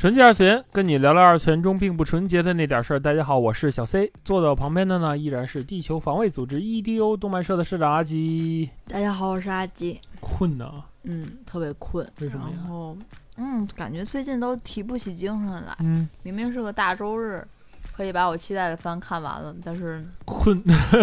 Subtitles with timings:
[0.00, 2.98] 纯洁二次元，跟你聊聊二次元中并不纯洁的那点事儿。
[2.98, 8.70] 大家好，我是小 C，坐在我旁边的呢依然是地球防卫组织 EDO 动漫社的社长阿吉。
[8.88, 10.00] 大家好，我是阿吉。
[10.18, 10.72] 困呢？
[11.02, 12.10] 嗯，特别困。
[12.22, 12.96] 为什么呀然后，
[13.36, 15.76] 嗯，感觉最近都提不起精神来。
[15.80, 17.46] 嗯，明明是个大周日，
[17.94, 20.62] 可以把我期待的番看完了，但是困。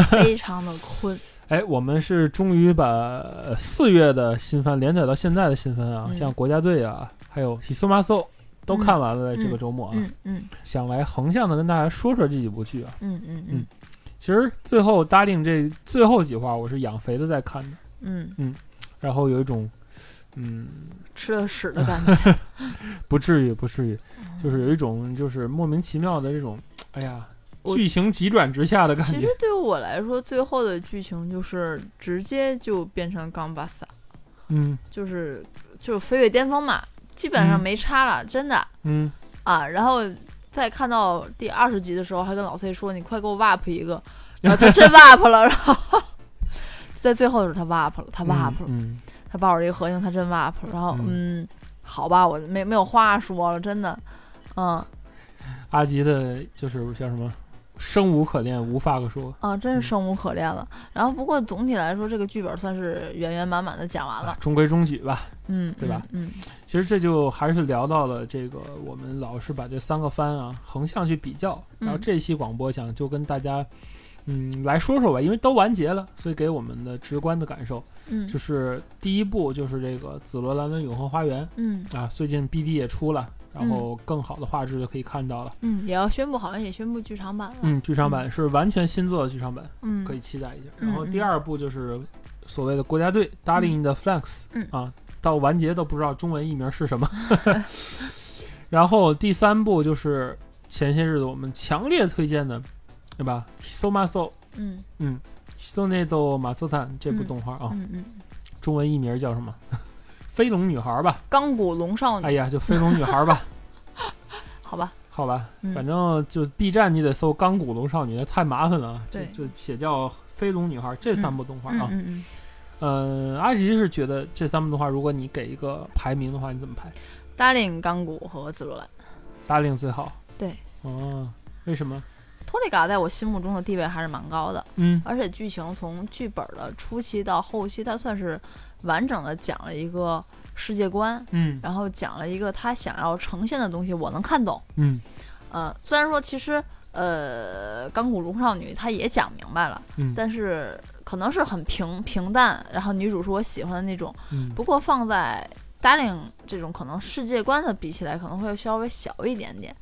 [0.09, 1.15] 非常的困。
[1.49, 8.21] 哎，我们是终于把呃四月的新番连载到现在的新番啊，嗯像国家队啊，还有《喜苏马搜》
[8.67, 10.43] 都看完了，这个周末啊，嗯嗯。
[10.61, 12.93] 想来横向的跟大家说说这几部剧啊。
[12.99, 13.65] 嗯嗯嗯。
[14.19, 18.29] 其实最后答应这最后几话，我是养肥的在看的，嗯。
[18.37, 18.53] 嗯，
[18.99, 19.69] 然后有一种，
[20.35, 20.67] 嗯，
[21.15, 22.35] 吃了屎的感觉。
[23.07, 23.97] 不至于，不至于，
[24.43, 26.59] 就是有一种就是莫名其妙的这种，
[26.91, 27.25] 哎呀，
[27.63, 29.13] 剧情急转直下的感觉。
[29.13, 29.27] 其实。
[29.39, 33.87] 对于我来说，最后的剧情就是直接就变成冈巴萨，
[34.49, 34.77] 嗯。
[34.89, 35.41] 就是
[35.79, 36.83] 就是飞跃巅峰嘛，
[37.17, 37.61] 基本上嗯。
[37.61, 38.65] 没差了，真的。
[38.83, 39.11] 嗯，
[39.43, 39.99] 啊，然后
[40.51, 44.01] 在看到第二十集的时候，还跟老 C 说：“你快给我 WAP 一个。”
[44.39, 46.01] 然后他 真 WAP 了，然后
[46.95, 48.97] 在最后的时候他 WAP 了，他 WAP 了，嗯，
[49.29, 50.53] 他抱着这个核心，他真 WAP 了。
[50.71, 51.41] 然后嗯。
[51.41, 51.47] 嗯，
[51.81, 53.97] 好吧，我没没有话说了，真的，
[54.55, 54.83] 嗯。
[55.71, 57.31] 阿吉的就是叫什么，
[57.77, 59.33] 生无可恋，无话可说。
[59.39, 60.67] 啊，真是生无可恋了。
[60.93, 65.21] 然后不过总体来说，这个剧本算是圆圆满满的讲完了，中规中矩吧。
[65.47, 66.29] 嗯，对吧嗯？
[66.65, 73.65] 其实这就还是聊到了这个，我们老是把这三个番啊横向去比较，然后嗯这一期广播想就跟大家，
[74.25, 85.53] 嗯，来说说吧，因为都完结了，所以给我们的直观的感受嗯就是第一部就是这个《紫罗兰的永恒花园嗯》啊，最近 BD 也出了，然后更好的画质就可以看到了。
[85.61, 90.65] 嗯，也要宣布，好像也宣布剧场版了，嗯，剧场版是完全新做的剧场版，嗯，可以期待一下。
[90.79, 91.99] 嗯然后第二部就是
[92.45, 94.67] 所谓的国家队 Darling 的 Flex，嗯。
[94.71, 97.09] 啊，到完结都不知道中文译名是什么。
[98.69, 100.37] 然后第三部就是
[100.67, 102.61] 前些日子我们强烈推荐的，
[103.17, 104.83] 对吧？Hisomaso，嗯。
[104.99, 105.19] 嗯
[105.59, 108.05] ，Hisonedo Masutan 这部动画啊，嗯嗯，
[108.61, 109.53] 中文译名叫什么？
[110.37, 111.17] 飞龙女孩吧。
[111.27, 113.41] 钢骨龙少女，哎呀，就飞龙女孩吧，
[114.63, 119.01] 好吧，好吧，嗯反正就 B 站你得搜钢骨龙少女，那太麻烦了啊。
[119.09, 121.87] 就对就且叫飞龙女孩这三部动画啊。
[121.89, 122.25] 嗯嗯嗯。
[123.33, 126.87] 呃，阿吉是觉得这三部动画，如果你给一个排名的话，你怎么排
[127.35, 128.87] ？Darling、钢骨和紫罗兰。
[129.47, 130.11] 达令最好。
[130.37, 130.55] 对。
[130.83, 131.27] 哦，
[131.65, 132.03] 为什么？
[132.47, 138.39] 托利嘎在我心目中的地位还是蛮高的，嗯而且剧情从剧本的初期到后期，它算是
[138.83, 140.23] 完整的讲了一个
[140.55, 144.59] 世界观，嗯然后讲了一个他想要呈现的东西，我能看懂。
[144.77, 144.99] 嗯
[145.51, 146.63] 呃，虽然说其实
[146.93, 154.13] 呃，钢骨龙少女她也讲明白了，嗯但是可能是很平平淡，然后女主是我喜欢的那种。
[154.31, 155.47] 嗯不过放在
[155.81, 159.75] Darling 这种可能世界观的比起来，可能会稍微小一点点。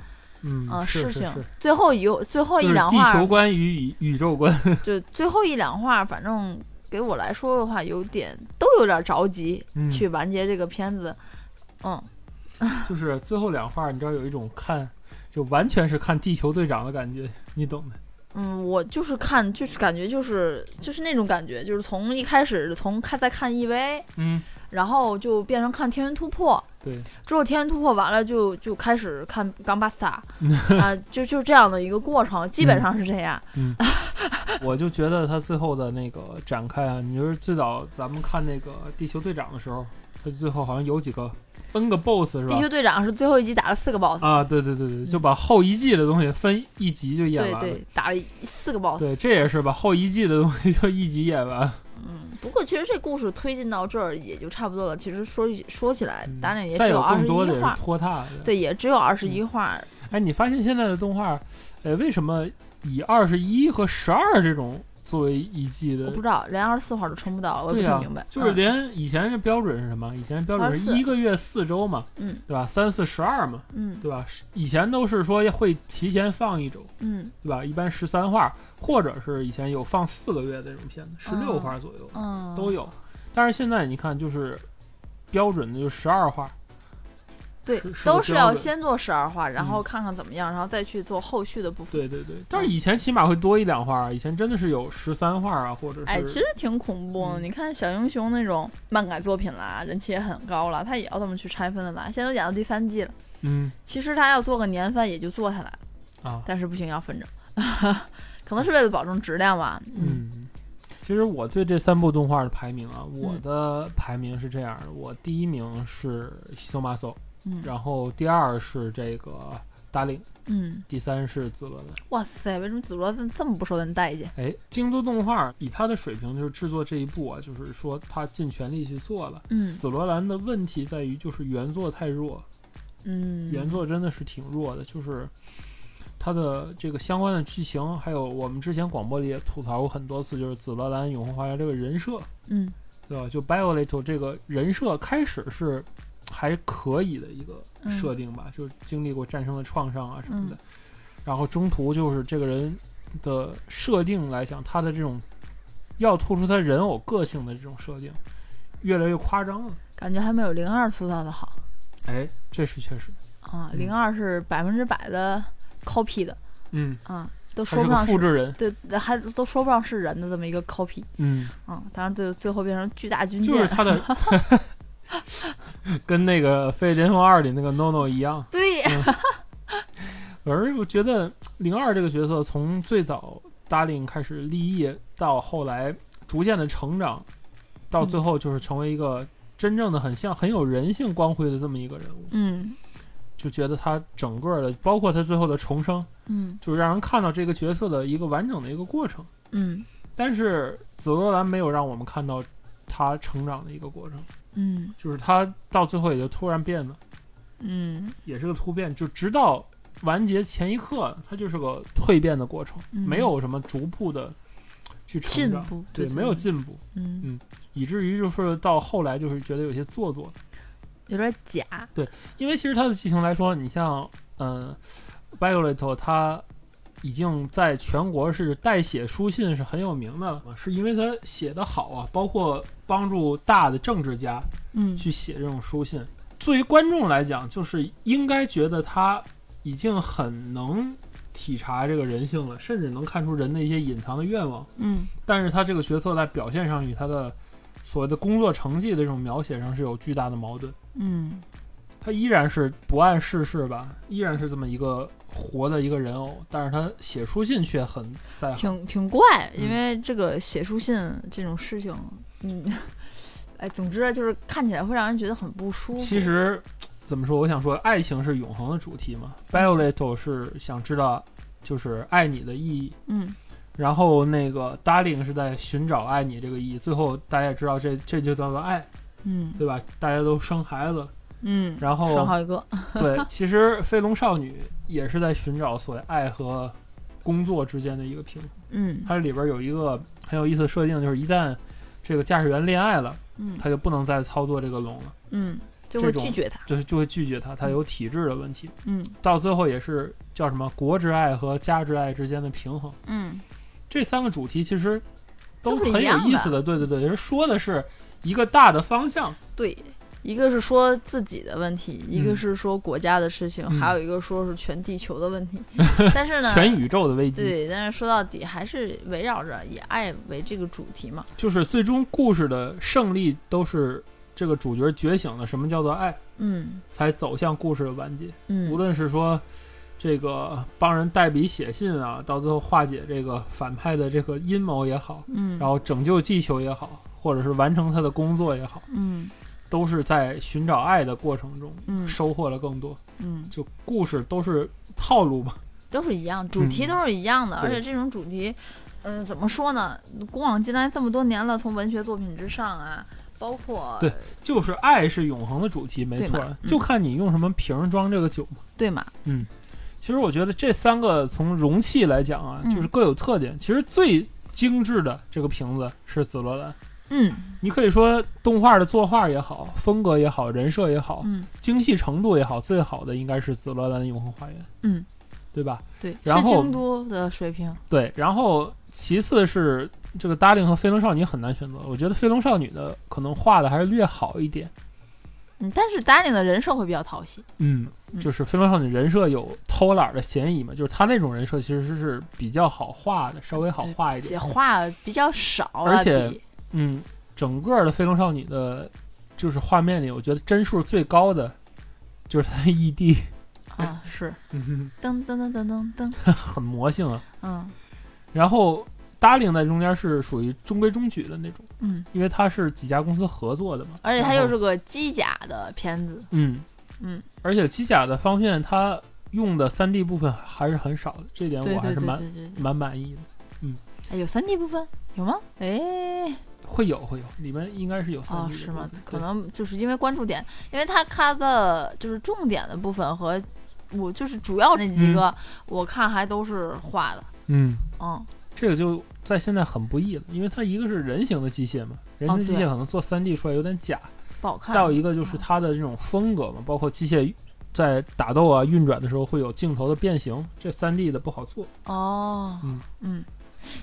[0.47, 1.27] 嗯啊，事情
[1.59, 4.55] 最后一最后就是地一两话，地球观与宇宇宙观。
[4.83, 11.15] 就最后一两话，反正给我来说的话，有点都有点着急、嗯去完结这个片子。
[11.83, 12.01] 嗯，
[12.87, 14.87] 就是最后两话，你知道有一种看，
[15.31, 17.95] 就完全是看地球队长的感觉，你懂的。
[18.35, 24.41] 嗯，我就是看，就是感觉就是就是那种感觉，就是从一开始从看在看 EV，嗯，
[24.71, 30.21] 然后就变成看天元突破，对，之后天元突破完了就就开始看冈巴萨，
[30.79, 33.41] 啊、就就这样的一个过程，基本上是这样。
[33.55, 33.75] 嗯，
[34.61, 39.85] 我就觉得他最后的那个展开啊，你就是最早咱们看那个地球队长的时候，
[40.23, 41.31] 他最后好像有几个
[41.75, 42.61] N 个 BOSS 是吧地？
[42.61, 47.59] 球队长是最后一集打了四个 BOSS，、啊，对对对对，就把后一季的东西分一集就演完了。
[47.59, 48.99] 对对，打了四个 BOSS。
[48.99, 51.69] 对，这也是把后一季的东西就一集演完。
[52.07, 54.95] 嗯，不过其实这故事推进到这儿也就差不多了。
[54.95, 59.79] 其实说说起来，嗯打脸也只有二十更多的也是一话，拖沓。，对，也只有二十一话。
[60.11, 61.39] 哎，你发现现在的动画，
[61.83, 62.47] 呃，为什么
[62.83, 68.25] 以二十一和十二这种作为一季的我不知道，连二十四话都撑不到了，我也不太明白。
[68.29, 70.13] 就是嗯连以前的标准是什么？
[70.15, 72.65] 以前标准是一个月四周嘛，嗯对吧？
[72.65, 74.25] 三四十二嘛，嗯对吧？
[74.55, 77.63] 以前都是说会提前放一周，嗯对吧？
[77.63, 82.89] 一般十三话，或者是以前有放四个月的这种片子，十六哦话左右、嗯，都有。
[83.33, 84.57] 但是现在你看，就是
[85.29, 86.49] 标准的就十二话，
[87.65, 91.99] 对都是要先做十二画，然后嗯看看怎么样，然后再去做后续的部分。
[91.99, 97.39] 对对对，但是以前起码会多一两画啊，以前真的是有十三画啊，或者是哎，其实挺恐怖的。
[97.39, 102.03] 嗯你看小英雄那种漫改作品啦，人气也很高了，他也要这么去拆分的啦。
[102.05, 105.73] 现在都演到第三季了，嗯其实他要做个年番也就做下来
[106.23, 107.25] 了，啊但是不行要分着，
[108.45, 109.81] 可能是为了保证质量吧。
[109.95, 110.47] 嗯嗯。
[111.01, 119.51] 其实我对这三部动画的排名啊，我嗯的排名是这样的：我第一名是西索马索，嗯然后第二是这个
[119.91, 121.87] 达令，嗯，第三是紫罗兰。
[122.09, 124.29] 哇塞，为什么紫罗兰这么不受人待见？
[124.35, 129.41] 哎，京都动画以他的水平，就是制作这一部啊，就是说他尽全力去做了。
[129.49, 132.43] 嗯紫罗兰的问题在于，就是原作太弱，
[133.03, 135.27] 嗯，原作真的是挺弱的，就是
[136.19, 142.71] 它的这个相关的剧情，还有我们之前广播里也吐槽过很多次，就是紫罗兰永恒花园这个人设，嗯
[143.07, 143.29] 对吧？
[143.29, 145.85] 就 Violet 这个人设开始是
[146.31, 150.59] 还可以的一个嗯设定吧，就是经历过战争的创伤啊什么的，嗯。
[151.23, 152.77] 然后中途就是这个人
[153.23, 155.19] 的设定来讲，他的这种
[155.97, 158.11] 要突出他人偶个性的这种设定，
[158.81, 159.73] 越来越夸张了。
[159.95, 161.57] 感觉还没有零二塑造的好。
[162.05, 163.11] 哎，这是确实，
[163.41, 163.79] 啊，嗯。
[163.79, 165.43] 零二是百分之百的
[165.83, 166.37] copy 的。
[166.71, 168.11] 嗯，啊，都说不上是。
[168.11, 173.99] 复制人，对，还都说不上是人的这么一个 copy 嗯，啊，当然最最后变成巨大军舰，就是他的。
[176.05, 178.83] 跟那个《飞碟巅峰二》里那个 NONO 一样，对，
[180.43, 185.95] 而我觉得零二这个角色从最早 Darling 开始立业，到后来
[186.27, 187.23] 逐渐的成长，
[187.89, 189.25] 到最后就是成为一个
[189.57, 192.73] 真正的很像很有人性光辉的这么一个人物，嗯。
[193.37, 196.57] 就觉得他整个的，包括他最后的重生，嗯。
[196.61, 199.23] 就是让人看到这个角色的一个完整的一个过程。
[199.51, 199.83] 嗯。
[200.15, 202.41] 但是紫罗兰没有让我们看到
[202.87, 204.19] 他成长的一个过程，
[204.53, 204.93] 嗯。
[204.97, 206.95] 就是他到最后也就突然变了。
[207.59, 208.11] 嗯。
[208.23, 209.65] 也是个突变，就直到
[210.01, 213.01] 完结前一刻，它就是个蜕变的过程，嗯。
[213.01, 214.33] 没有什么逐步的
[215.07, 217.39] 去成长，进步，对，没有进步，嗯，
[217.73, 220.31] 以至于就是到后来就是觉得有些做作。
[221.07, 222.09] 有点假，对
[222.39, 224.75] 因为其实它的剧情来说，你像嗯、
[225.37, 226.43] v i o l e t 它
[227.05, 234.41] 已经在全国是代写书信是很有名的了，是因为他写的好啊，包括帮助大的政治家
[234.73, 236.03] 嗯去写这种书信。
[236.39, 239.21] 作为观众来讲，就是应该觉得他
[239.61, 240.95] 已经很能
[241.31, 244.65] 体察这个人性了，甚至能看出人的一些隐藏的愿望。
[244.77, 247.31] 嗯但是他这个角色在表现上与他的
[247.83, 250.73] 所谓的工作成绩的这种描写上是有巨大的矛盾。
[250.95, 251.39] 嗯
[252.01, 258.77] 他依然是不谙世事吧，依然是这么一个活的一个人偶，但是他写书信却很在行。
[258.77, 259.21] 挺挺怪，
[259.55, 260.97] 嗯因为这个写书信
[261.29, 261.93] 这种事情，
[262.43, 262.73] 嗯，
[263.57, 266.01] 哎，总之就是看起来会让人觉得很不舒服。
[266.01, 266.61] 其实
[267.03, 267.37] 怎么说？
[267.37, 269.35] 我想说，爱情是永恒的主题嘛。
[269.51, 271.23] Violet 是想知道
[271.61, 273.35] 就是爱你的意义，嗯
[273.75, 276.79] 然后那个 Darling 是在寻找爱你这个意义。
[276.79, 278.87] 最后大家也知道这这就叫做爱，
[279.23, 279.81] 嗯对吧？
[279.99, 281.09] 大家都生孩子了，
[281.47, 282.63] 嗯，然后生好一个，
[282.95, 286.71] 对，其实飞龙少女也是在寻找所谓爱和
[287.21, 288.51] 工作之间的一个平衡。
[288.71, 291.55] 嗯它里边有一个很有意思的设定，就是一旦
[292.03, 296.59] 这个驾驶员恋爱了，嗯他就不能再操作这个龙了，嗯，就会拒绝他。
[296.65, 298.69] 就是就会拒绝他，他有体质的问题。
[298.85, 302.91] 嗯到最后也是叫什么国之爱和家之爱之间的平衡。
[303.05, 303.39] 嗯
[303.87, 305.01] 这三个主题其实
[305.61, 307.83] 都很有意思的，对对对，也是说的是
[308.23, 309.33] 一个大的方向。
[309.55, 309.77] 对，
[310.25, 315.61] 一个是说自己的问题，一个嗯是说国家的事情，嗯还有一个说是全地球的问题。
[316.15, 321.23] 但是呢，全宇宙的危机，对，但是说到底还是围绕着以爱为这个主题嘛。
[321.37, 324.03] 就是最终故事的胜利都是
[324.35, 328.25] 这个主角觉醒了什么叫做爱，嗯才走向故事的完结。
[328.47, 329.39] 嗯，无论是说
[329.99, 339.29] 这个帮人代笔写信啊，到最后化解这个反派的这个阴谋也好，嗯，然后拯救地球也好，或者是完成他的工作也好，嗯
[339.69, 342.97] 都是在寻找爱的过程中嗯收获了更多。
[343.19, 345.53] 嗯，就故事都是套路嘛，
[345.89, 348.53] 都是一样，主题嗯都是一样的，而且这种主题，
[349.03, 349.97] 嗯、怎么说呢？
[350.31, 353.05] 古往今来这么多年了，从文学作品之上啊，
[353.39, 354.11] 包括对
[354.43, 358.57] 就是爱是永恒的主题，没错，嗯就看你用什么瓶装这个酒嘛。
[358.75, 359.05] 对嘛？
[359.23, 359.45] 嗯
[359.97, 363.57] 其实我觉得这三个从容器来讲啊，嗯就是各有特点。
[363.57, 366.71] 其实最精致的这个瓶子是紫罗兰，
[367.09, 375.03] 嗯你可以说动画的作画也好，风格也好，人设也好，嗯精细程度也好，最好的应该是紫罗兰的永恒花园，嗯，
[375.53, 375.81] 对吧？
[375.99, 377.73] 对，然后是京都的水平。
[377.89, 384.69] 对，然后其次是这个 Darling 和飞龙少女很难选择，我觉得飞龙少女的可能画的还是略好一点，
[385.59, 387.43] 嗯，但是 Darling 的人设会比较讨喜。
[387.57, 396.41] 嗯，嗯就是飞龙少女人设有偷懒的嫌疑嘛，就是他那种人设其实是比较好画的，稍微好画一点，且画比较少，而且比
[396.77, 397.01] 嗯，
[397.35, 398.89] 整个的飞龙少女的，
[399.37, 401.49] 就是画面里，我觉得帧数最高的
[402.27, 403.17] 就是她的 ED，
[403.77, 404.33] 啊是。
[404.51, 407.21] 嗯噔噔噔噔噔噔， 很魔性啊。
[407.41, 407.71] 嗯。
[408.33, 408.85] 然后
[409.21, 416.59] Darling 在中间是属于中规中矩的那种，嗯，因为它是几家公司合作的嘛，而且它又是个机甲的片子，嗯。
[417.01, 418.99] 嗯，而且机甲的方面，它
[419.31, 422.21] 用的 3D 部分还是很少的，这点我还是蛮
[422.57, 423.19] 蛮满意的。
[423.61, 423.75] 嗯。
[424.11, 424.87] 哎有三 D 部分？
[425.15, 425.35] 有吗？
[425.59, 426.33] 哎
[426.65, 428.89] 会有会有，里面应该是有三 D 的是吗？
[429.03, 433.41] 可能就是因为关注点，因为它它的就是重点的部分和
[433.91, 435.33] 我就是主要那几个，
[435.67, 438.25] 我看还都是画的，嗯，嗯。
[438.57, 443.99] 这个就在现在很不易了，因为它一个是人形的机械嘛，人形的机械可能做三 D 出来有点假，
[444.39, 444.73] 不好看。
[444.73, 447.33] 再有一个就是它的这种风格嘛，包括机械
[447.73, 451.65] 在打斗啊运转的时候会有镜头的变形，这三 D 的不好做。
[451.83, 452.79] 哦，嗯。
[453.01, 453.25] 嗯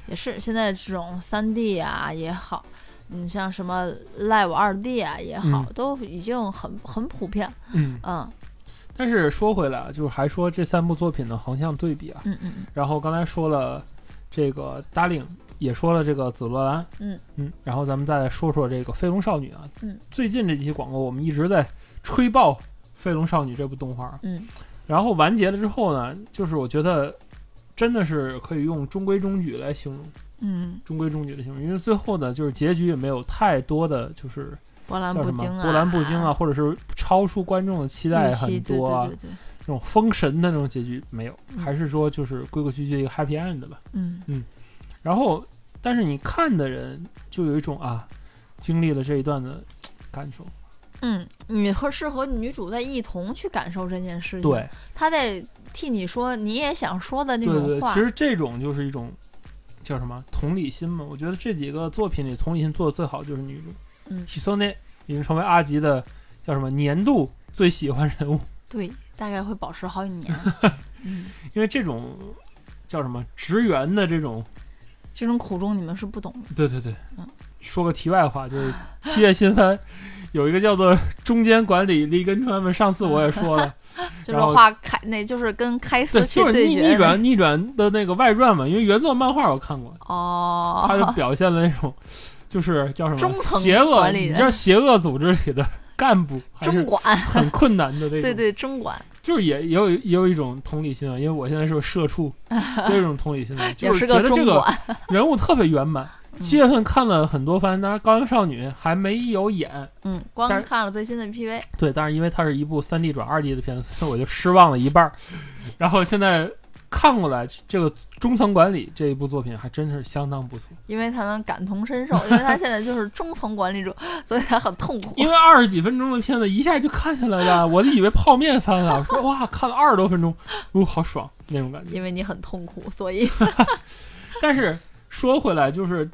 [0.07, 2.65] 也是现在这种三 D 啊也好，
[3.09, 7.51] 你像什么 Live 二 D 啊也好，嗯都已经很很普遍。
[7.73, 8.29] 嗯，嗯。
[8.95, 12.67] 但是说回来啊，就是还说这三部作品的横向对比啊，嗯嗯嗯。
[12.75, 13.85] 然后刚才说了
[14.31, 15.25] 这个 Darling，
[15.59, 17.19] 也说了这个紫罗兰，嗯。
[17.37, 21.67] 嗯，然后咱们再说说这个飞龙少女啊，嗯，最近这几期广告我们一直在
[22.03, 22.59] 吹爆
[22.95, 24.47] 飞龙少女这部动画，嗯。
[24.87, 27.15] 然后完结了之后呢，就是我觉得
[27.83, 30.07] 真的是可以用中规中矩来形容，
[30.39, 41.59] 嗯，中规中矩的形容，因为最后呢，就是结局也没有太多的就是波澜不惊啊，波澜不惊啊，，或者是超出观众的期待很多啊，对对对对，这种封神的那种结局没有，嗯。
[41.59, 43.81] 还是说就是规规矩矩一个 happy end 吧。
[43.95, 44.23] 嗯。
[45.03, 45.45] 然后，
[45.81, 48.07] 但是你看的人就有一种啊，
[48.59, 49.61] 经历了这一段的
[50.13, 50.47] 感受。
[51.03, 57.93] 嗯，你和是和女主在一同去感受这件事情，对，她在替你说你也想说的那对对，种话。
[57.93, 59.13] 其实这种就是一种
[59.83, 61.05] 叫什么同理心嘛。
[61.05, 63.75] 我觉得这几个作品里同理心做的最好就是女主，
[64.11, 64.75] 嗯 o n e
[65.07, 66.01] 已经成为阿吉的
[66.43, 70.33] 叫什么年度最喜欢人物，对，大概会保持好几年。
[71.03, 72.17] 嗯，因为这种
[72.87, 74.45] 叫什么职员的这种
[75.13, 76.55] 这种苦衷你们是不懂的。
[76.55, 77.27] 对对对，嗯
[77.59, 79.79] 说个题外话，就是七月新番
[80.33, 83.75] 有一个叫做中间管理立根川们，上次我也说了，
[84.25, 91.95] 就是画开，那就是跟开对，司去就是逆逆转逆转的那个外传嘛，因为原作漫画我看过，哦，他就表现了那种
[92.49, 95.65] 就是叫什中层么邪恶，你知道邪恶组织里的
[95.97, 99.01] 干部中管，很困难的那种，对对，中管。
[99.23, 102.33] 就是也也有也有一种同理心啊，因为我现在是个社畜，
[102.89, 104.65] 也有一种同理心就是觉得这个。
[105.11, 106.09] 人物特别圆满。
[106.35, 109.71] 嗯七月份看了很多番，当然《高原少女》还没有演，
[110.03, 115.13] 嗯，光是看了最新的 PV，对，但是因为它是一部三 D 转二 D 的片子，所以我就失望了一半儿。
[115.79, 116.51] 然后现在
[116.89, 120.69] 看过来，这个中层管理这一部作品还真是相当不错。
[120.87, 123.95] 因为他能感同身受，因为他现在就是中层管理者，
[124.27, 125.13] 所以他很痛苦。
[125.21, 130.35] 因为二十几分钟的片子一下就看下来了， 我就以为泡面番了，我说哇，看了二十多分钟，
[130.73, 131.91] 呜、好爽那种感觉。
[131.93, 133.31] 因为你很痛苦，所以
[134.41, 134.77] 但是
[135.09, 136.09] 说回来，就是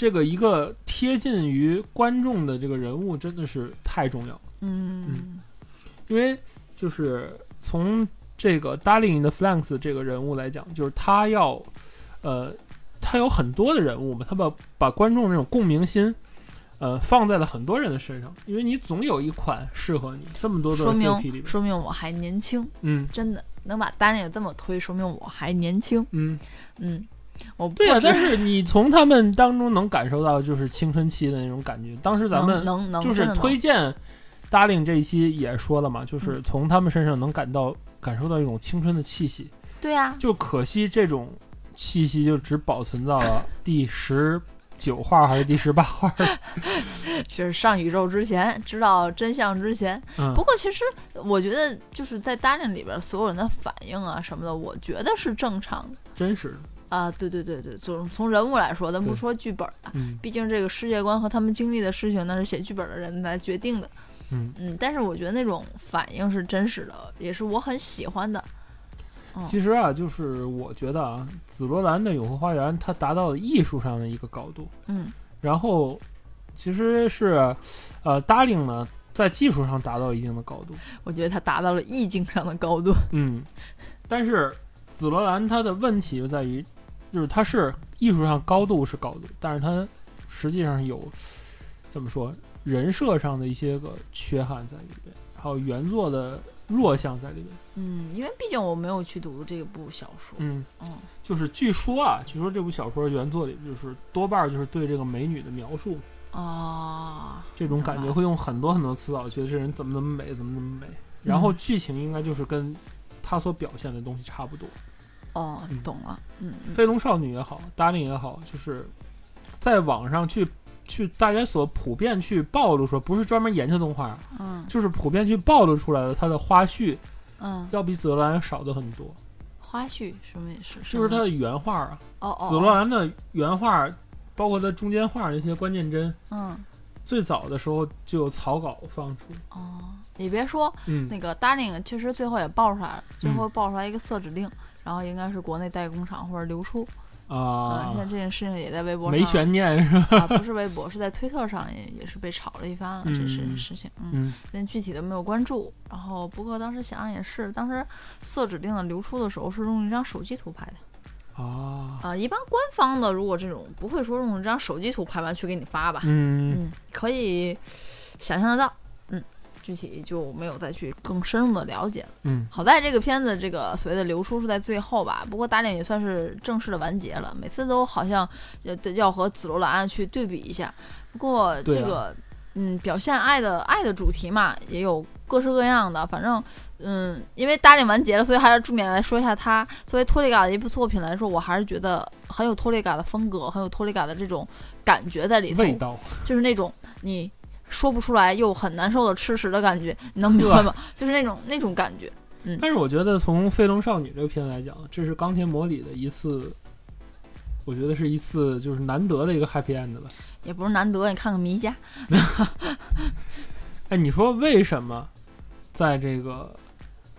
[0.00, 5.38] 这个一个贴近于观众的这个人物真的是太重要了，嗯
[6.08, 6.34] 因为
[6.74, 11.62] 就是从这个 Darling in the Flanks 这个人物来讲，就是他要
[12.22, 12.50] 呃，
[12.98, 16.14] 他有很多的人物嘛，他把把观众那种共鸣心。
[16.78, 20.22] 呃，放在了很多人的身上，因为你总有一款适合你。
[20.32, 26.06] 这么多的说 CP 里明面，说明我还年轻，嗯真的能把单领这么推，说明我还年轻。
[26.12, 26.38] 嗯，
[26.78, 27.06] 嗯，
[27.56, 31.96] 我不对呀、止但是你从他们当中能感受到就是青春期的那种感觉。
[32.02, 33.94] 当时咱们能能能就是推荐
[34.50, 39.50] Darling 这一期也说了嘛，就是嗯从他们身上能感到感受到一种青春的气息。
[39.80, 41.32] 对呀、就可惜这种
[41.74, 44.38] 气息就只保存到了 第十
[44.78, 46.14] 九话还是第十八话。
[47.28, 50.00] 就是上宇宙之前，知道真相之前。
[50.18, 50.82] 嗯不过其实
[51.24, 56.58] 我觉得就是在单人里边所有人的反应啊什么的，我觉得是正常的真实的，
[56.90, 57.10] 啊。
[57.10, 63.90] 对对对对，从从人物来说，咱不说剧本啊，嗯毕竟这个世界观和他们经历的事情，那是写剧本的人来决定的。
[64.30, 64.52] 嗯。
[64.58, 68.38] 嗯，但是我觉得那种反应是真实的，也是我很喜欢的。
[69.36, 75.06] 嗯其实啊，就是我觉得啊，紫罗兰的永恒花园它达到了艺术上的一个高度，嗯
[75.40, 75.96] 然后
[76.56, 77.54] 其实是
[78.02, 82.92] 呃，Darling 呢在技术上达到一定的高度，我觉得它达到了意境上的高度。
[83.12, 83.40] 嗯，
[84.08, 84.52] 但是
[84.90, 86.62] 紫罗兰它的问题就在于，
[87.12, 89.86] 就是它是艺术上高度是高度，但是它
[90.28, 91.02] 实际上有
[91.88, 97.46] 怎么说，人设上的一些个缺憾在里边，还有原作的弱项在里边。
[97.74, 100.36] 嗯，因为毕竟我没有去读这部小说。
[100.38, 105.98] 嗯，嗯就是据说啊，据说这部小说原作里就是多半儿就是对这个美女的描述，
[106.30, 110.86] 啊，这种感觉会用很多很多词藻，觉得这人怎么怎么美，怎么怎么美。
[111.22, 112.74] 然嗯后剧情应该就是跟
[113.22, 114.68] 他所表现的东西差不多。
[115.34, 116.18] 哦嗯，懂了。
[116.40, 116.72] 嗯，嗯。
[116.74, 118.88] 飞龙少女也好，达令也好，就是
[119.58, 120.46] 在网上去
[120.86, 124.64] 去大家所普遍去暴露说，不是专门研究动画，嗯。
[124.68, 126.96] 就是普遍去暴露出来的它的花絮，
[127.38, 129.06] 嗯，要比紫罗兰少的很多。
[129.60, 133.88] 花絮什么也是，就是它它的原画啊，哦哦，紫罗兰的原画，
[134.34, 136.56] 包括它中间画那些关键帧，嗯
[137.10, 139.24] 最早的时候就有草稿放出。
[139.48, 139.80] 哦，
[140.16, 144.48] 你别说，嗯，那个 Darling 确实最后也爆出来了，最嗯后爆出来一个色指令，
[144.84, 146.86] 然后应该是国内代工厂或者流出。
[147.26, 150.18] 啊现在，这件事情也在微博上没悬念是吧？
[150.18, 153.90] 啊，不是微博，是在推特上也也是被炒了一番了，这事情。
[154.00, 155.72] 嗯，嗯但具体的没有关注。
[155.90, 157.84] 然后不过当时想想也是，当时
[158.22, 160.74] 色指令的流出的时候是用一张手机图拍的
[161.40, 167.56] 啊，啊、一般官方的如果这种不会说用这张手机图拍完去给你发吧，嗯嗯，可以
[168.18, 168.72] 想象得到，
[169.08, 169.22] 嗯，
[169.62, 172.08] 具体就没有再去更深入的了解了。
[172.24, 178.28] 嗯好在这个片子这个所谓的流出是在最后吧，不过打脸也算是正式的完结了，每次都好像
[178.62, 180.72] 要要和紫罗兰去对比一下。
[181.12, 182.14] 不过这个、
[182.54, 186.42] 嗯，表现爱的爱的主题嘛，也有各式各样的，反正
[186.78, 194.46] 嗯，因为打脸完结了，所以还是重点来说一下它作为托利嘎的一部作品来说，我还是觉得很有托利嘎的风格，很有托利嘎的这种
[194.84, 196.72] 感觉在里头，味道，就是那种
[197.02, 197.30] 你
[197.68, 200.74] 说不出来又很难受的吃食的感觉，你能明白吗？
[200.96, 202.10] 就是那种那种感觉。
[202.42, 206.50] 嗯但是我觉得从《飞龙少女》这个片子来讲，这是钢铁魔里的一次，
[207.66, 210.08] 我觉得是一次就是难得的一个 happy end 了。
[210.42, 211.76] 也不是难得，你看看迷家，
[213.90, 215.06] 哎，你说为什么
[215.80, 216.54] 在这个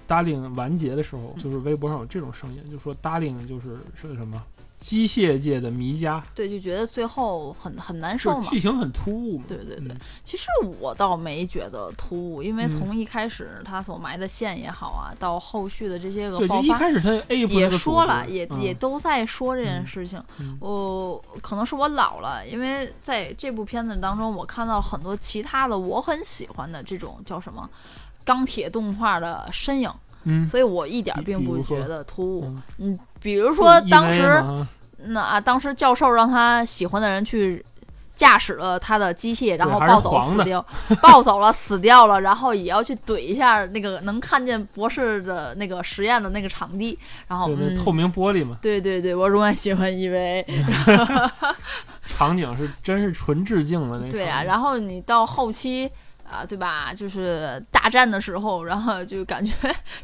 [0.08, 4.39] Darling 完结的时候，就是微博上有这种声音，就说 Darling 就是是什么
[4.80, 8.43] 机械界的迷家，对，就觉得最后很很难受嘛。
[8.43, 9.45] 剧情很突兀嘛。
[9.47, 9.88] 对对对。
[9.89, 10.45] 嗯，其实
[10.80, 12.69] 我倒没觉得突兀，因为嗯。
[12.69, 18.62] 从一开始他所埋的线也好啊，到后续的这些个爆发，一开始他 A 也说了，也、嗯。
[18.62, 19.88] 也都在说这件嗯。
[19.88, 20.24] 事情。
[20.39, 20.56] 嗯。
[20.60, 27.67] 我可能是我老了，因为在这部片子当中，我看到了很多其他的我很喜欢的这种叫什么
[28.23, 29.91] 钢铁动画的身影，
[30.23, 32.45] 嗯，所以我一点儿并不觉得突兀。
[32.45, 32.63] 嗯。
[32.79, 34.43] 嗯，比如说当时
[35.05, 37.65] 那啊，当时教授让他喜欢的人去
[38.15, 40.63] 驾驶了他的机械，然后还是暴走死掉，
[41.01, 47.73] 暴走了死掉了，然后也要去怼一下那个能看见博士的那个实验的那个场地，然后对，嗯。
[47.73, 50.45] 那，透明玻璃嘛，对对对，我永远喜欢 EVA。
[52.05, 55.89] 场景是真是纯致敬的那对啊，然后你到后期
[56.32, 56.94] 啊，对吧？
[56.94, 59.54] 就是大战的时候，然后就感觉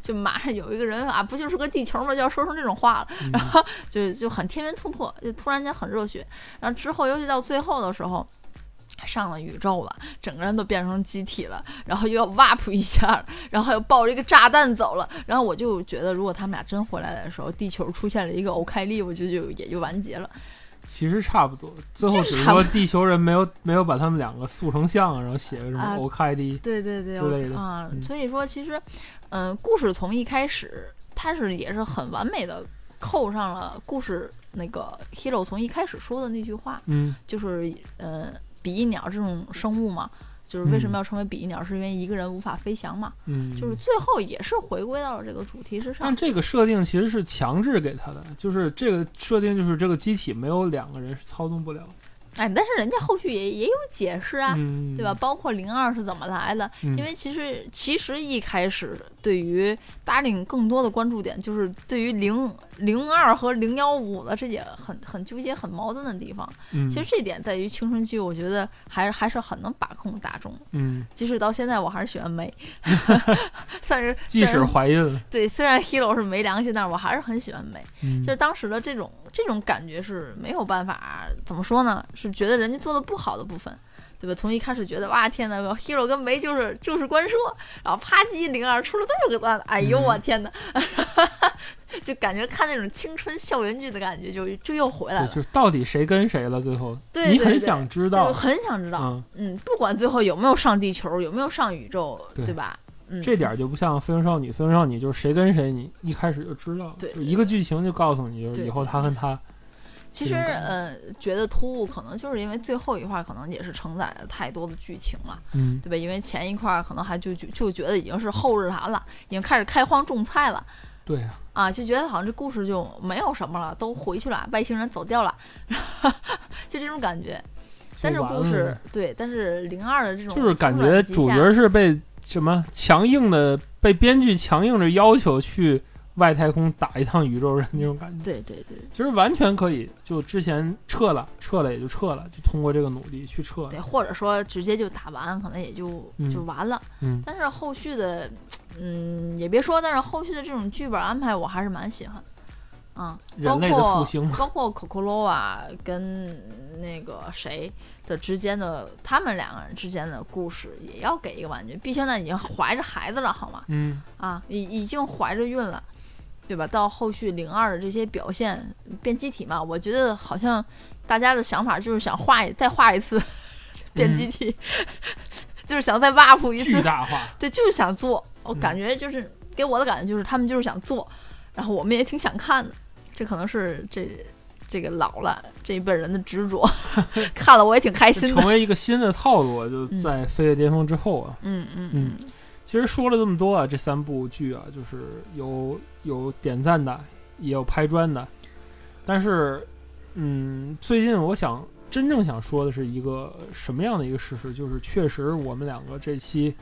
[0.02, 2.14] 就马上有一个人啊，不就是个地球吗？
[2.14, 6.28] 就要说出这种话了，嗯然后就就很天元突破，就突然间很热血。
[6.60, 8.28] 然后之后，尤其到最后的时候。
[9.06, 20.28] 上了宇宙了，整个人都变成机体了，然后又要 warp 一下，然后又抱着一个炸弹走了，然后我就觉得，如果他们俩真回来的时候，地球出现了一个欧开利，我就就也就完结了。
[20.88, 28.82] 其实差不多，最后只是说地球人没有没有把他们两个塑成像，然后写个什么啊 OKD，对对对，之类的啊、嗯所以说其实，
[29.30, 32.66] 嗯、故事从一开始，它是也是很完美的
[33.00, 40.10] 扣上了故事那个 hero 从一开始说的那句话，嗯就是呃，比翼鸟这种生物嘛，
[40.48, 46.16] 就是为什么嗯要成为比翼鸟，是因为一个人无法飞翔嘛，嗯，就是最后也是回归到了这个主题之上但。
[46.16, 51.88] 这个设定其实是强制给他的，就是这个设定就是这个机体没有两个人是操纵不了，
[52.38, 55.14] 哎，但是人家后续也也有解释啊，嗯，对吧？？
[55.16, 56.70] 包括零二是怎么来的？
[56.84, 66.48] 嗯因为其实其实一开始对于 Darling 更多的关注点就是对于零零二和零幺五的这也很很纠结、很矛盾的地方。
[66.72, 70.54] 嗯，其实这点在于青春期，我觉得还是还是很能把控大众。
[70.72, 72.54] 嗯， 即使到现在，我还是喜欢梅，
[73.82, 77.84] 算是即使怀孕了，对，虽然 Hero 是没良心，但是我还是很喜欢美。
[78.04, 82.06] 嗯就是当时的这种这种感觉是没有办法怎么说呢？
[82.14, 83.76] 是觉得人家做的不好的部分，
[84.20, 84.34] 对吧？
[84.36, 87.38] 从一开始觉得哇天呐 h e r o 跟梅就是就是官说，
[87.84, 90.52] 然后啪叽零二出了这么个段子，哎呦嗯我天呐，
[92.04, 96.60] 就感觉看那种青春校园剧的感觉就就又回来对，了，就是到底谁跟谁了？
[96.62, 102.78] 最后对你很想知，道，很想知道，嗯，嗯，不管最后有没有上地球，有没有上宇宙，对对吧？
[103.10, 109.40] 嗯，这点儿就不像《飞龙少女》，《飞龙少女》就是谁跟谁，你一开始就知道，对就一个剧情就告诉你，就是以后对他跟他，
[110.18, 115.96] 其实呃，觉得突兀，可能就是因为最后一块儿可能也是承载了太多的剧情了，嗯，对吧？
[115.96, 120.66] 因为前一块儿可能还就就就觉得已经是后日谈了，已经开始开荒种菜了。
[121.06, 125.36] 对啊，啊，就觉得好像这故事就没有什么了，都回去了，外星人走掉了，
[126.68, 127.40] 就这种感觉。
[128.02, 135.82] 但是故事对，但是零二的这种就是感觉主角是被什么强硬的被编剧强硬着要求去
[136.18, 138.24] 外太空打一趟宇宙人那种感觉。
[138.24, 143.80] 对对对其实完全可以，就之前撤了，撤了也就撤了，就通过这个努力去撤了对，。
[143.80, 146.82] 或者说直接就打完，可能也就嗯就完了。
[147.00, 148.30] 嗯，但是后续的，
[148.80, 152.24] 嗯，也别说，但是后续的这种剧本安排，我还是蛮喜欢。
[153.00, 156.36] 嗯、包人类的括复兴包括 Coco 啊跟
[156.82, 157.72] 那个谁
[158.08, 161.76] 的之间的，他们两个人之间的故事也要给一个完结。
[161.76, 163.64] 毕竟呢，已经怀着孩子了，好吗？
[163.68, 165.84] 嗯，啊，已已经怀着孕了，
[166.48, 166.66] 对吧？
[166.68, 170.64] 到后续零二的这些表现变机体嘛，我觉得好像
[171.06, 173.22] 大家的想法就是想画再画一次
[173.94, 174.56] 变机体，
[175.66, 177.28] 就是想再 buff 一巨次，大化。
[177.38, 178.24] 对，就是想做。
[178.44, 181.06] 我嗯感觉就是、给我的感觉就是他们就是想做，
[181.54, 182.74] 然后我们也挺想看的。
[183.14, 184.10] 这可能是这
[184.68, 186.70] 这个老了这一辈人的执着，
[187.34, 188.40] 看了我也挺开心的。
[188.42, 191.36] 成为一个新的套路啊，就嗯在《飞跃巅峰》之后啊。
[191.42, 192.12] 嗯嗯嗯
[192.68, 197.00] 其实说了这么多啊，这三部剧啊，就是有有点赞的，
[197.40, 198.28] 也有拍砖的，
[199.06, 199.66] 但是，
[200.16, 206.54] 嗯，最近我想真正想说的是一个什么样的一个事实，就是确实我们两个这期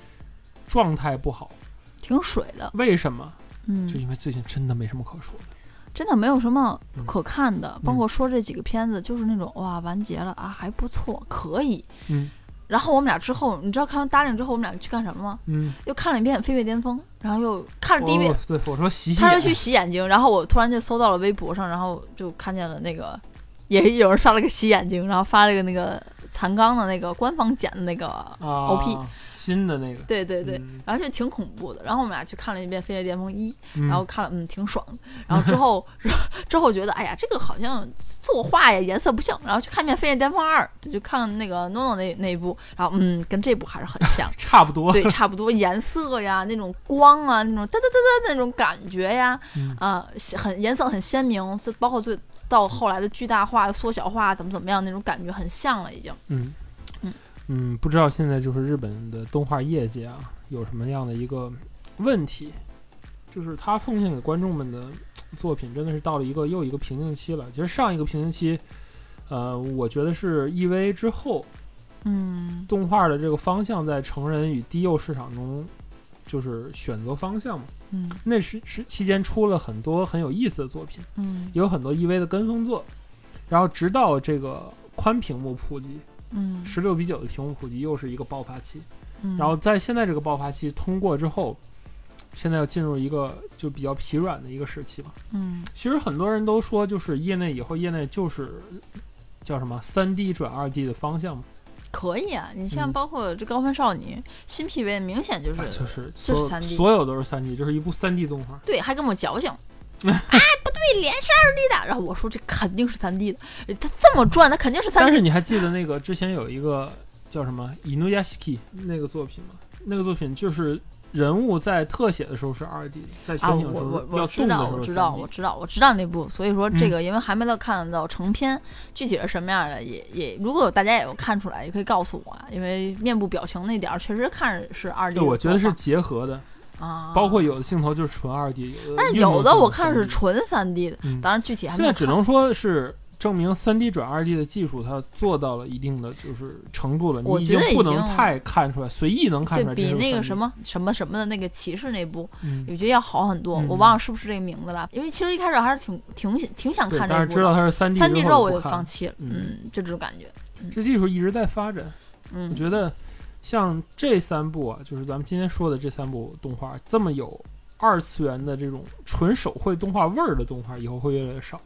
[0.68, 1.50] 状态不好，
[2.00, 3.34] 挺水的，为什么？
[3.66, 5.46] 嗯，就因为最近真的没什么可说的。
[5.92, 11.84] 真的没有什么嗯可看的，包括说这几个片子，就是那种哇完结了啊，还不错，可以。
[12.10, 12.30] 嗯
[12.68, 15.40] 然后我们俩之后，你知道看完《答应》之后，我们俩去干什么吗？
[15.46, 23.20] 嗯，又看了一遍《飞跃巅峰》，然后又看了第一遍，对我说洗洗他说去洗眼睛，然后我突然就搜到了微博上，然后就看见了那个，
[23.68, 26.02] 也是有人刷了个洗眼睛，然后发了一个那个
[26.36, 28.98] 残钢的那个官方剪的那个，啊 OP
[29.32, 31.82] 新的那个，对对对，嗯然后就挺恐怖的。
[31.86, 34.98] 然后我们俩去看了一遍《飞跃巅峰一》，嗯然后看了，嗯，挺爽的。
[35.28, 35.86] 然后之后
[36.50, 37.88] 之后觉得，哎呀，这个好像
[38.22, 39.40] 作画呀颜色不像。
[39.46, 44.30] 然后去看一遍《飞跃巅峰二》，就去看那个 NONO 那那一部，然后嗯，跟这部还是很像。
[44.38, 44.92] 差不多。
[44.92, 50.06] 对，差不多颜色呀，那种光啊，那种哒哒哒哒那种感觉呀，嗯啊、
[50.38, 52.18] 很颜色很鲜明，是包括最
[52.56, 56.14] 到后来的巨大化、缩小化，怎么怎么样那种感觉很像了，已经。
[56.30, 56.54] 嗯
[57.02, 57.14] 嗯
[57.48, 61.52] 嗯，不知道现在就是日本的动画业界啊，有什么样的一个
[61.98, 62.54] 问题，
[63.30, 64.88] 就是他奉献给观众们的
[65.36, 67.46] 作品真的是到了一个又一个瓶颈期了。
[67.52, 68.58] 其实上一个瓶颈期，
[69.28, 71.46] 呃，我觉得是 EVA 之后
[72.06, 75.66] 嗯动画的这个方向在成人与低幼市场中
[76.26, 77.66] 就是选择方向嘛。
[77.92, 81.04] 嗯那是是期间出了很多很有意思的作品。
[81.16, 82.84] 嗯有很多 EV 的跟风作，
[83.48, 86.00] 然后直到这个宽屏幕普及，
[86.32, 88.82] 嗯，十六比九的屏幕普及又是一个爆发期，
[89.22, 91.56] 嗯然后在现在这个爆发期通过之后，
[92.34, 95.12] 现在要进入一个就比较疲软的一个时期嘛。
[95.32, 98.62] 嗯其实很多人都说，就是业内以后业内就是
[99.44, 101.44] 叫什么三 D 转二 D 的方向嘛，
[101.96, 108.60] 可以啊，你像嗯包括这高分少女新 PV，明显就是、啊就是就是所有 3D 所有都是三 D，就是一部三 D 动画。
[108.66, 109.50] 对，还跟我矫情。
[110.04, 111.88] 哎，不对，脸是二 D 的。
[111.88, 113.40] 然后我说这肯定是三 D 的，
[113.80, 115.22] 他这么转，他肯定是三但是。
[115.22, 116.92] 你还记得那个之前有一个
[117.30, 119.56] 叫什么《伊努亚西 k 那个作品吗？
[119.86, 120.78] 那个作品就是
[121.16, 128.62] 人物在特写的时候是二 D 的，在啊，全景的时我我候要我知道，动的时候是我知道，3D 我知道，我知道那部，所以说这嗯个因为还没到看到成片，
[128.94, 136.42] 具体是什么样的，也也如果大家也有看出来，也可以告诉我啊，因为面部表情那点儿确实看着是二 D 我觉得是结合的，
[136.80, 141.22] 啊，包括有的镜头就是纯二 D，但是有的我看是纯三 D 的，嗯。
[141.22, 153.60] 当然具体还没有现在只能说是证明三 D 转二 D 的技术它做到了一定的就是程度了，你已经不能太看出来，随意能看出来对比那个什，么什么什么的那个骑士那部，嗯，我觉得要好很多。
[153.62, 157.54] 嗯我忘了是不是这个名字了，因为其实一开始还是挺挺挺想，看这部但是知道。
[157.54, 159.32] 它是三 D 三 D 之后我就放弃了，嗯
[159.64, 160.28] 嗯，就这种感觉，
[160.72, 161.92] 这技术一直在发展。
[162.34, 162.92] 嗯，我觉得
[163.42, 167.40] 像这三部啊，就是咱们今天说的这三部动画，这么有
[167.78, 171.60] 二次元的这种纯手绘动画味儿的动画，以后会越来越少。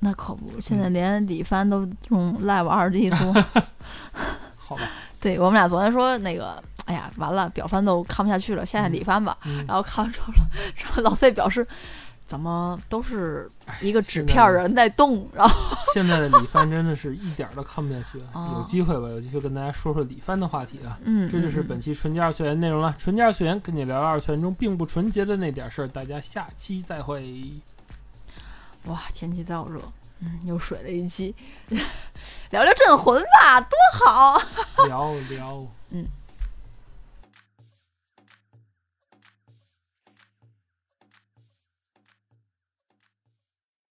[0.00, 3.32] 那可不，现嗯在连李帆都用 Live 二 D 做。
[4.56, 4.82] 好吧，
[5.20, 9.36] 对我们俩昨天说那个，哎呀，完了，表帆都看不下去了，下下李帆吧。
[9.44, 10.32] 嗯，然后看完之后，
[10.76, 11.66] 然后老 C 表示，
[12.26, 13.50] 怎么都是
[13.82, 18.26] 一个纸片人在动，然后现在的李帆真的是一点儿都看不下去了。
[18.32, 20.96] 哦有机会吧，有机会跟大家说说李帆的话题啊。
[21.04, 22.94] 嗯，这就是嗯本期纯洁二次元内容了。
[22.96, 27.44] 纯洁二次元跟你聊聊二次元中并不纯洁的那点事儿，大家下期再会。
[28.86, 29.80] 哇，天气燥热，
[30.20, 31.34] 嗯，又水了一期，
[32.50, 34.40] 聊聊镇魂吧，多好。
[34.86, 36.06] 聊聊，嗯，